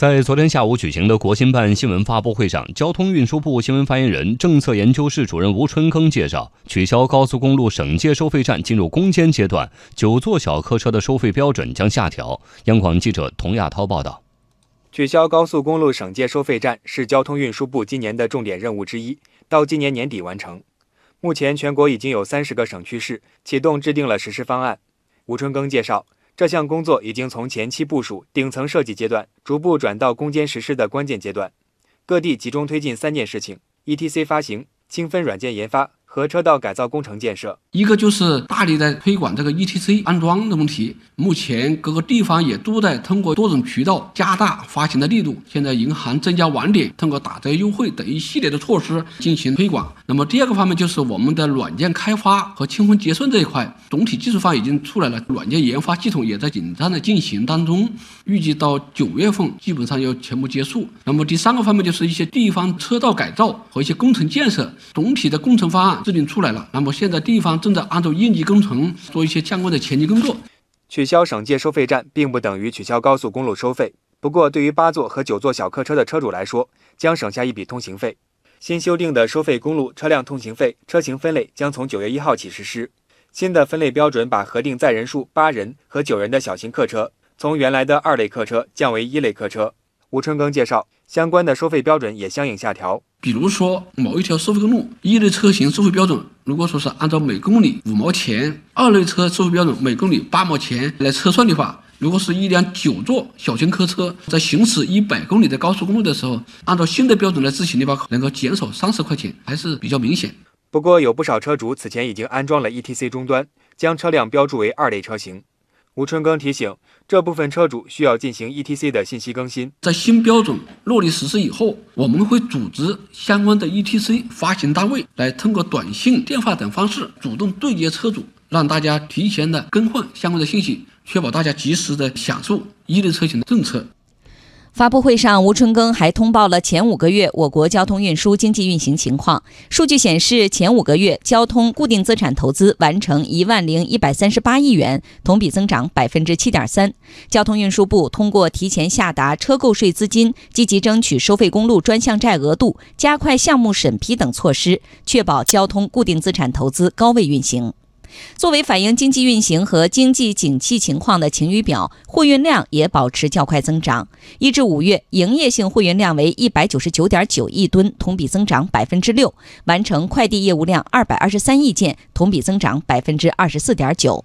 [0.00, 12.40] 在昨天下午举行的国新办新闻发布会上，交通运输部新闻发言人、政策研究室主任吴春耕介绍，取消高速公路省界收费站进入攻坚阶段，九座小客车的收费标准将下调。
[12.64, 14.22] 央广记者童亚涛报道。
[14.90, 19.18] 取消高速公路省界收费站是交通运输部今年的重点任务之一，
[19.50, 20.62] 到今年年底完成。
[21.20, 24.78] 目前，全国已经有三十个省区市启动制定了实施方案。
[25.26, 26.06] 吴春耕介绍。
[26.40, 31.52] 这项工作已经从前期部署、顶层设计阶段，逐步转到攻坚实施的关键阶段。
[32.06, 35.90] 各地集中推进三件事情：ETC 发行、清分软件研发。
[36.06, 40.96] 和车道改造工程建设，一个就是大力在推广这个 ETC 安装的问题。
[41.14, 45.40] 目前各个地方也都在通过多种渠道加大发行的力度。
[45.48, 49.92] 现在银行增加网点，通过打折优惠等一系列的措施进行推广。
[50.06, 57.88] 那么第二个方面就是我们的软件开发和清分结算这一块，总体技术方已经出来了，软件研发系统也在紧张的进行当中，
[58.24, 60.88] 预计到九月份基本上要全部结束。
[61.04, 66.00] 那么第三个方面就是一些地方车道改造和一些工程建设，总体的工程方案。
[66.02, 70.36] 制定出来了，那么现在地方正在按照应急工程做一些相关的前期工作。
[70.88, 78.16] 取消省界收费站并不等于取消高速公路收费，不过对于八座和九座小客车的车主来说，将省下一笔通行费。
[78.58, 82.90] 新修订的收费公路车辆通行费车型分类将从九月一号起实施。
[83.32, 89.72] 新的分类标准把核定载人数八人和九人的小型客车从原来的二类客车降为一类客车。
[90.10, 93.02] 吴春耕介绍，相关的收费标准也相应下调。
[93.22, 110.34] 比如说，某一条收费公路一类车型收费标准，如果说是按照每公里五毛钱，二类车收费标准每公里八毛钱来测算的话，如果是一辆九座小型客车在行驶一百公里的高速公路的时候，按照新的标准来执行的话，能够减少三十块钱，还是比较明显。
[110.70, 113.46] 不过，有不少车主此前已经安装了 ETC 终端，
[113.76, 115.42] 将车辆标注为二类车型。
[115.94, 116.74] 吴春耕提醒，
[117.08, 119.72] 这部分车主需要进行 ETC 的信息更新。
[119.80, 133.84] 在新标准落地实施以后，我们会组织相关的 ETC 发行单位来通过短信、电话等方式主动对接车主，让大家提前的更换相关的信息，确保大家及时的享受一类车型的政策。
[134.72, 139.42] 发布会上，吴春耕还通报了前五个月我国交通运输经济运行情况。
[139.68, 146.94] 数据显示，前五个月交通固定资产投资完成一万零一百三十八亿元，同比增长百分之七点三。
[147.28, 157.74] 交通运输部通过提前下达车购税资金、积极争取收费公路专项债额度、加快项目审批等措施，确保交通固定资产投资高位运行。
[158.36, 164.08] 作为反映经济运行和经济景气情况的晴雨表，货运量也保持较快增长。
[164.38, 169.28] 一至五月，营业性货运量为一百九十九点九亿吨，同比增长百分之六；
[169.64, 174.24] 完成快递业务量二百二十三亿件，同比增长百分之二十四点九。